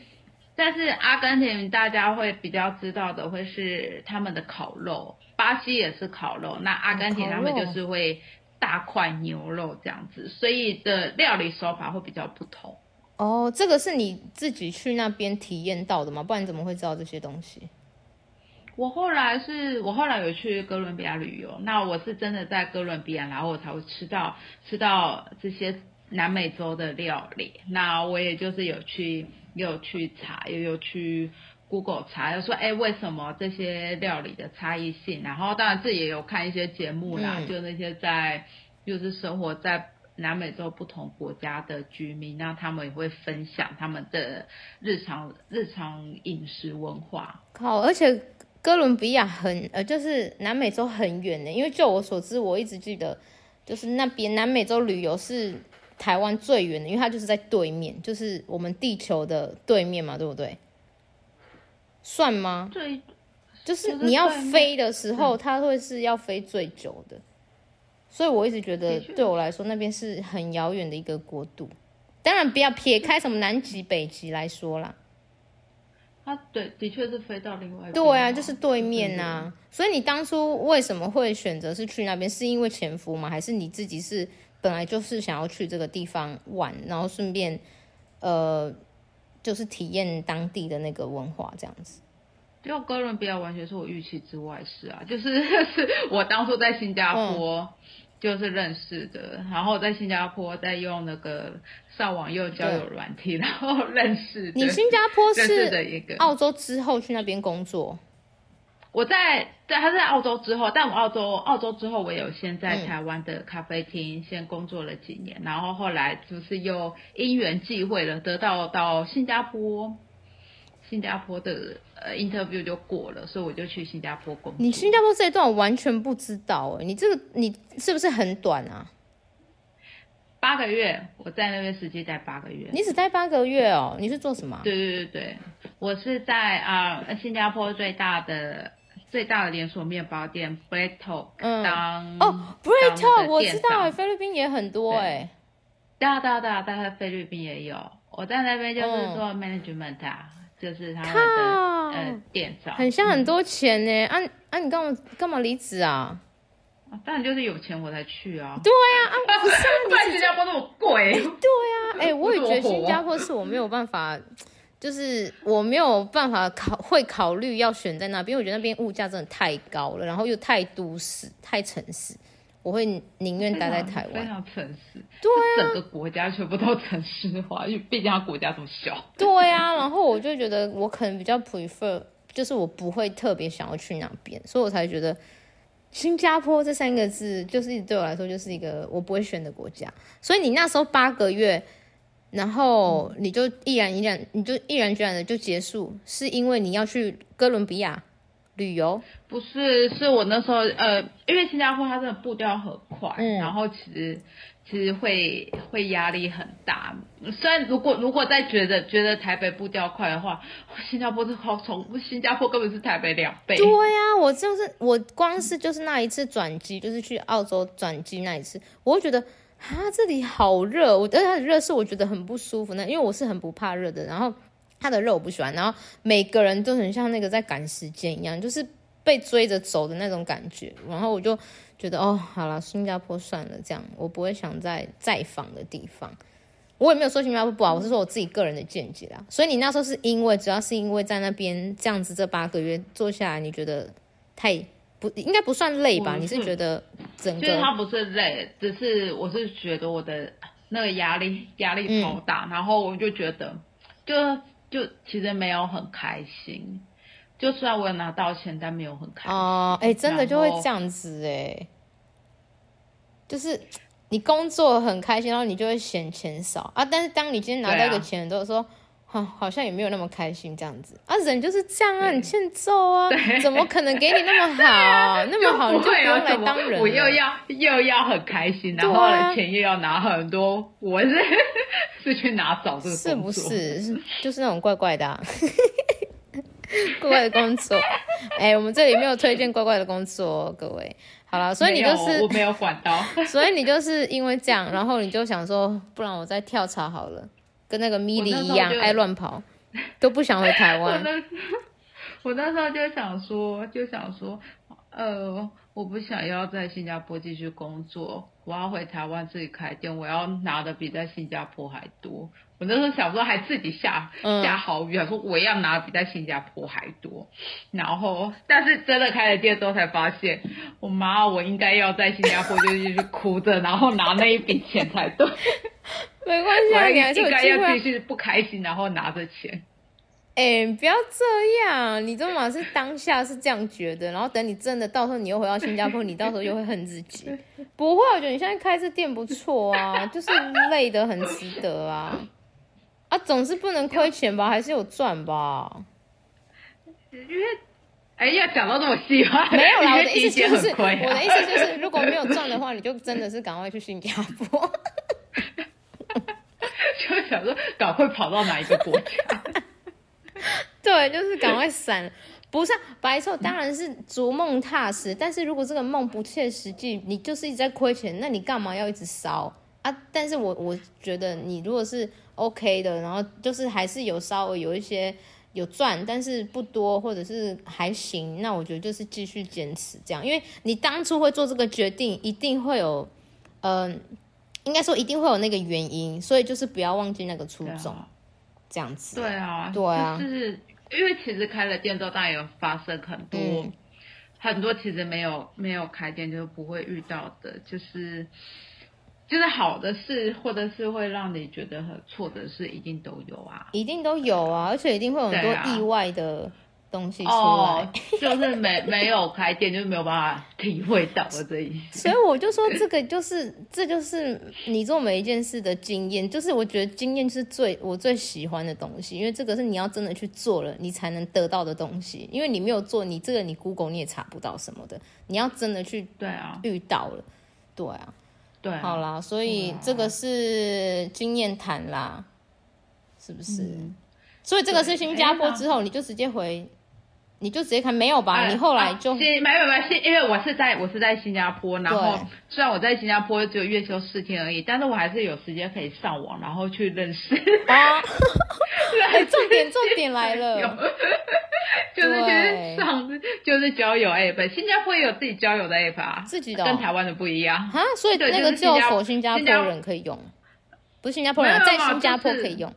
[0.54, 8.22] 但是阿根廷大家会比较知道的会是他们的烤肉，巴西也是烤肉，那阿根廷他们就是会
[8.60, 12.76] 大块牛肉这样子，所以的料理手法会比较不同。
[13.16, 16.22] 哦，这个是你自己去那边体验到的吗？
[16.22, 17.68] 不然怎么会知道这些东西？
[18.76, 24.36] 我后来是我后来有去哥伦比亚旅游，那我是真的在哥伦比亚，然后我才会吃到
[24.68, 27.60] 吃到这些南美洲的料理。
[27.70, 31.30] 那我也就是有去有去查，也有去
[31.68, 35.22] Google 查，就说哎，为什么这些料理的差异性？
[35.24, 38.44] 然后当然自己也有看一些节目啦，嗯、就那些在
[38.84, 44.46] 就是生活在南美洲不同国家的居民，那他们也会分享他们的
[44.80, 47.40] 日常日常饮食文化。
[47.58, 48.22] 好，而且。
[48.66, 53.16] 哥伦比亚很呃，就是南美洲很远的，因为就我所知，我一直记得，
[53.64, 55.54] 就是那边南美洲旅游是
[55.96, 60.58] 台湾最远的，因为它就是在对面，就是我们地球的对面嘛，对不对？
[62.02, 62.68] 算吗？
[62.72, 63.00] 对，
[63.64, 67.16] 就是你要飞的时候，它会是要飞最久的，
[68.10, 71.70] 所以我一直觉得对我来说，那边是很遥远的一个国度。
[72.20, 74.92] 当然，不要撇开什么南极、北极来说啦。
[76.26, 77.94] 他对，的确是飞到另外一边。
[77.94, 79.52] 对啊，就是对面呐、啊。
[79.70, 82.28] 所以你当初为什么会选择是去那边？
[82.28, 83.30] 是因为前夫吗？
[83.30, 84.28] 还是你自己是
[84.60, 87.58] 本来就是想要去这个地方玩，然后顺便
[88.18, 88.74] 呃，
[89.40, 92.02] 就是体验当地的那个文化这样子？
[92.64, 95.04] 就哥伦比亚完全是我预期之外事啊！
[95.08, 97.60] 就是 是我当初在新加坡。
[97.60, 97.68] 嗯
[98.18, 101.60] 就是认识的，然后在新加坡再用那个
[101.96, 104.52] 上网又交友软体，然后认识。
[104.54, 107.98] 你新加坡是的一个澳洲之后去那边工作？
[108.92, 119.98] 我在在他在澳洲之后，但我澳洲澳洲之后，我有先在台湾的咖啡厅先工作了几年，嗯、然后后来就是又因缘际会了，得到到新加坡。
[120.88, 124.54] 新加坡的呃 interview 就过了，所以我就去新加坡工作。
[124.58, 128.90] 你新加坡这一段我完全不知道哎，你这个你是不是很短啊？
[130.38, 132.68] 八个月，我在那边实际待八个月。
[132.72, 133.96] 你只待八个月哦？
[133.98, 134.60] 你是做什么？
[134.62, 135.36] 对对对对，
[135.80, 138.70] 我是在啊、呃、新加坡最大的
[139.10, 145.28] 最大的连锁面包店 Bread Talk 当哦 Bread Talk 我知道，菲律宾也很多哎。
[145.98, 147.76] 对啊对啊对啊，在菲律宾也有。
[148.10, 151.20] 我在那边就是做 management 啊，嗯、就是他们的
[151.92, 154.06] 呃店长，很像很多钱呢。
[154.06, 154.18] 啊
[154.50, 156.18] 啊，你干嘛干嘛离职啊？
[157.04, 158.58] 当然就是有钱我才去啊！
[158.62, 161.12] 对啊，啊 不是啊，你新加坡那么贵？
[161.14, 164.18] 对啊， 哎、欸，我也觉得新加坡是我没有办法，
[164.78, 172.14] 就是我没有办法考会考虑要选在那边，因为我觉得那边物价真的太高了，然后又太都市、太城市，
[172.66, 172.84] 我会
[173.18, 174.24] 宁愿待在台湾。
[174.24, 179.04] 非常城市，对啊，整个国家全部都城市化，因为毕竟它国家这么小。
[179.16, 182.02] 对啊，然后我就觉得我可能比较 prefer，
[182.32, 185.16] 就是我不会特别想要去哪边，所以我才觉得。
[185.92, 189.90] 新加坡这三个字，就是对我来说就是一个我不会选的国家。
[190.20, 191.62] 所以你那时候八个月，
[192.30, 198.02] 然后你就毅然一然，你就毅然决然的就结束，是因为你要去哥伦比亚
[198.56, 199.00] 旅游？
[199.28, 204.20] 不是，是我那时候呃，因为新加坡它真的步调很快，嗯，然后其实。
[204.68, 206.96] 其实会会压力很大，
[207.40, 210.40] 虽然如果如果再觉得觉得台北步调快的话，
[210.90, 213.54] 新加坡是好从新加坡根本是台北两倍。
[213.54, 219.20] 对呀、啊，我就是我光是就是那一次转机，就是去澳洲转机那一次，我会觉得
[219.60, 224.34] 啊这里好热，我而且它热是我觉得很不舒服呢，因为我是很不怕热的，然后
[224.80, 228.66] 它的肉我不喜欢，然后每个人都很像那个在赶时间一样，就是
[229.02, 231.38] 被追着走的那种感觉，然后我就。
[231.78, 236.10] 觉得哦，好了，新加坡算了，这样我不会想再再访的地方。
[236.78, 239.22] 我也没有说新加坡不好，我是说我自己个人的见解啦。
[239.28, 243.92] 所以你那时候是因为，主要是因为在那边这样子这八个月做下来，你觉得
[244.34, 244.58] 太
[244.98, 246.14] 不应该不算累吧？
[246.14, 246.82] 是你是觉得
[247.18, 247.40] 整个？
[247.40, 250.32] 其实它不是累，只是我是觉得我的
[250.70, 253.54] 那个压力压力超大，嗯、然后我就觉得
[254.06, 254.14] 就
[254.76, 256.82] 就其实没有很开心。
[257.38, 259.78] 就算我有拿到钱，但没有很开心哦。
[259.80, 261.66] 哎、真的就会这样子哎，后
[263.26, 263.58] 就是
[264.10, 266.84] 你工作很开心，然后你就会嫌钱少啊。
[266.84, 268.64] 但是当你今天拿到一个钱，都说，
[269.16, 271.16] 哈、啊，好像也没有那么开心这样子啊。
[271.24, 276.80] 人就是这样啊，对你欠揍啊，对怎么可能给你那么好， 那么好你就不用来当人？
[276.80, 281.16] 我又要又要很开心，然后钱又要拿很多，我是
[282.04, 283.80] 是去拿找这个是不是？
[283.82, 285.20] 是就是那种怪怪的、啊。
[287.00, 287.76] 怪怪的工作，
[288.40, 290.96] 哎、欸，我们这里没有推荐怪怪的工作、哦，各位。
[291.24, 297.22] 好了，所以你就是我没有管到，所以你就是因为这样，然后你就想说，不然我再跳槽好了，
[297.68, 299.42] 跟那个米莉一样爱乱跑，
[300.00, 301.02] 都不想回台湾。
[302.22, 304.40] 我那时候就想说，就想说，
[304.90, 312.28] 呃，我不想要在新加坡继续工作，我要回台湾自己开店，我要拿的比在新加坡还多。
[312.58, 314.10] 我那时候小时候还自己下
[314.42, 317.28] 下豪语，还说我要拿的比在新加坡还多。
[317.70, 320.40] 然后，但是真的开了店之后才发现，
[320.80, 325.28] 我妈，我应该要在新加坡就继续哭着，然后拿那一笔钱才对。
[326.26, 327.48] 没关系啊，你还是有机会。
[327.48, 329.62] 应该要继续不开心，然后拿着钱。
[330.34, 331.24] 哎、欸，不要这
[331.70, 337.30] 样，你这嘛是当下是这样觉得，然后等你真的到时候你又回到新加坡，你到时候又会恨自己。
[337.74, 340.28] 不会，我觉得你现在开这店不错啊，就是
[340.70, 342.20] 累得很值得啊。
[343.08, 344.50] 啊，总是不能亏钱吧？
[344.50, 345.70] 还是有赚吧？
[347.10, 347.44] 因为，
[348.16, 349.48] 哎呀，讲到这么细吗？
[349.52, 354.10] 没有啦，我的意思就是，我的意思就是，如果没有赚的话，你就真的是赶快去新加
[354.50, 354.70] 坡。
[356.98, 359.42] 就想说，赶快跑到哪一个国家？
[360.82, 362.10] 对，就是赶快闪。
[362.50, 365.14] 不是、白臭，当然是逐梦踏实。
[365.14, 369.96] 但是如果这个梦不切实际，你就是一直在亏钱，那你干嘛要一直烧啊？
[370.12, 372.08] 但是我我觉得，你如果是。
[372.36, 375.16] OK 的，然后就是还是有稍微有一些
[375.54, 378.42] 有赚，但是不多，或者是还行。
[378.42, 383.08] 那我觉得就是继续坚持这样，因为你当初会做这个决定，一定会有，
[383.62, 383.98] 嗯、
[384.66, 388.06] 应该说一定会有那个原因，所以就是不要忘记那个初衷，啊、
[388.68, 389.16] 这样子。
[389.16, 393.72] 对啊，对啊，就是因为其实开了店之后，当然有发生很多、嗯、
[394.38, 398.26] 很多其实没有没有开店就不会遇到的，就是。
[399.28, 406.48] 就是好的事，或者是会让你觉得很错的事，一定都有啊，一定都有啊，而且一定会有很多意外的
[406.90, 407.88] 东西出来，哦、
[408.20, 422.28] 就是没 没有开店，就是没有办法体会到的这一所以我就说，这个就是这就是你做每一件事的经验，就是我觉得经验是最我最喜欢的东西，因为这个是你要真的去做了，你才能得到的东西。
[422.32, 427.24] 因为你没有做，你这个你 Google 你也查不到什么的，你要真的去对啊遇到了，
[427.74, 428.14] 对啊，
[428.62, 432.24] 对啊，好啦，所以这个是经验谈啦，
[433.20, 433.62] 是不是？
[433.64, 433.94] 嗯、
[434.42, 436.66] 所以这个是新加坡之后，你就直接回。
[437.38, 438.32] 你就直接看没有吧？
[438.32, 442.18] 啊、你后来就没有没有，因为我是在我是在新加坡，然后
[442.48, 447.34] 虽然我在新加坡只有月休四天而已，但是我还是有时间可以上网，然后去认识。
[447.66, 448.00] 啊，
[449.12, 450.78] 对，重点重点来了，
[451.94, 460.18] 就是就是上就是交友 app，新加坡也有自己交友的 app 啊，自己的、哦、跟台湾的不一样啊，所以那个只有否新加坡人可以用，
[461.02, 462.74] 不是新加坡人在新加坡可以用，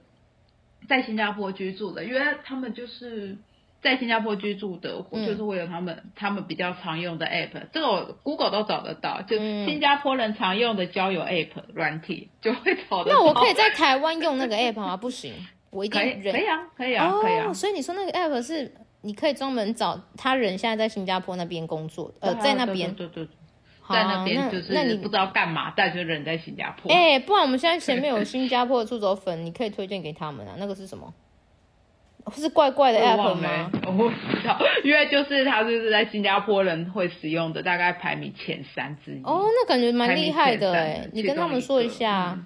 [0.89, 3.38] 在新加坡居住的，因为他们就是。
[3.82, 13.17] 在新加坡居住的，就是会有他们、嗯、他们比较常用的 app，这个我 Google 都找得到，就新加坡人常用的交友 app 软体就会找得到。
[13.17, 14.97] 那我可以在台湾用那个 app 吗？
[14.97, 15.34] 不行，
[15.69, 17.53] 我一定可以啊，可以啊，可以啊。
[17.53, 18.69] 所以你说那个 app 是
[19.01, 23.34] 你可以专门找他人现在在新加坡那边工作，呃，在那边，对对对，
[23.89, 26.91] 在那边就是那你不知道干嘛，但就人在新加坡。
[26.91, 31.13] 哎，不然我们现在前面有新加坡的出走粉，你可以推荐给他们啊，那个是什么？
[32.36, 33.72] 是怪怪的 app 吗？
[33.88, 34.15] 我不知
[34.47, 39.22] 道，因为就是它就是在新加坡人会使用的，大概排名前三之一。
[39.24, 41.07] 哦，那感觉蛮厉害的哎！
[41.11, 42.45] 你跟他们说一下，嗯、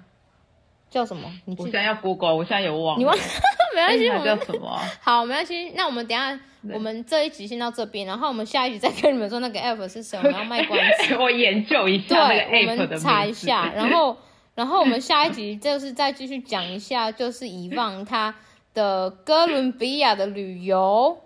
[0.88, 1.30] 叫什么？
[1.44, 2.98] 你我现在要 Google，我现在有忘了。
[2.98, 3.14] 你忘？
[3.74, 4.80] 没关系，我叫什么？
[5.02, 5.70] 好，没关系。
[5.76, 6.38] 那我们等一下，
[6.72, 11.16] 我们这一集先到这边，然后我们下一集再跟你们说那个 app 是什么，要卖关子。
[11.20, 14.16] 我研究一下对，那个 app，我们查一下，然后，
[14.54, 18.34] 然后我们下一集就是再继续讲一下，就是以往他。
[18.74, 21.16] 的哥伦比亚的旅游，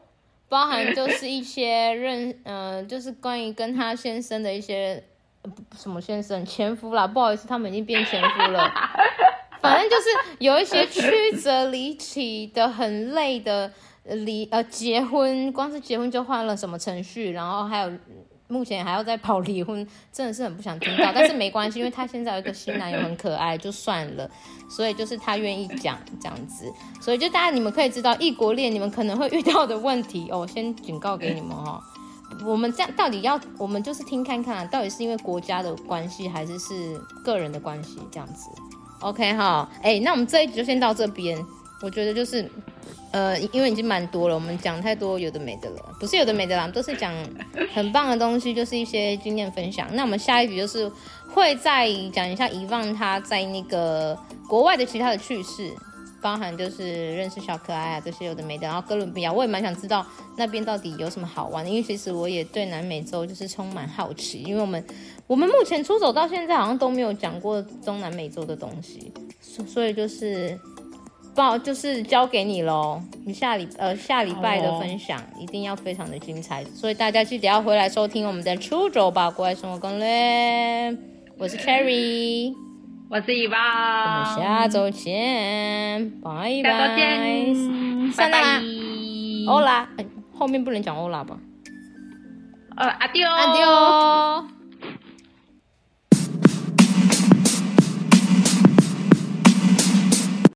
[0.48, 5.02] 包含就是一些认，嗯、呃，就是关于跟他先生的一些，
[5.42, 8.70] 呃、什么先生前夫啦，不好意思，他们已经变前夫了，
[9.60, 13.72] 反正就是有一些曲折离奇的、很累的
[14.04, 17.90] 离呃结婚，光是结婚就换了什么程序，然后还有。
[18.48, 24.28] 目前还要再跑离婚，真的是很不想听到，但是没关系，因为他现在有一个新男友很可爱，就算了。
[24.70, 26.64] 所以就是他愿意讲这样子，
[27.00, 30.46] 所以就大家你们可以知道异国恋你们可能会遇到的问题哦。
[30.46, 31.80] 先警告给你们、哦，
[32.44, 38.50] 我们这样到底要我们就是听看看，到底是因为国家的关系还是是个人的关系这样子。
[39.00, 41.38] OK 哈，哎，那我们这一集就先到这边，
[41.82, 42.50] 我觉得就是。
[43.10, 47.14] 呃，因为已经蛮多了，我们讲太多有的没的了，不是有的没的啦，都是讲
[47.72, 49.88] 很棒的东西，就是一些经验分享。
[49.92, 50.90] 那我们下一集就是
[51.32, 55.72] 会再讲一下遗忘他在那个国外的其他的趣事，
[56.20, 58.66] 包含就是认识小可爱啊这些有的没的。
[58.66, 60.06] 然后哥伦比亚，我也蛮想知道
[60.36, 64.84] 那边到底有什么好玩的，因为其实我也对南美洲就是充满好奇，因为我们
[65.26, 70.60] 我们目前出走到现在好像都没有讲过中南美洲的东西，所以就是。
[71.38, 80.98] 报就是交给你喽，你下礼呃下礼拜的分享一定要非常的精彩，所以大家记得要回来收听我们的出走吧国外生活攻略。
[81.38, 82.52] 我是 Cherry，
[83.08, 86.72] 我是伊巴，我们下周见，拜拜。
[86.72, 88.60] 下周见，拜拜。
[89.46, 89.88] 欧拉，
[90.36, 91.38] 后面不能讲欧拉吧？
[92.76, 94.57] 呃，阿丢，阿迪欧。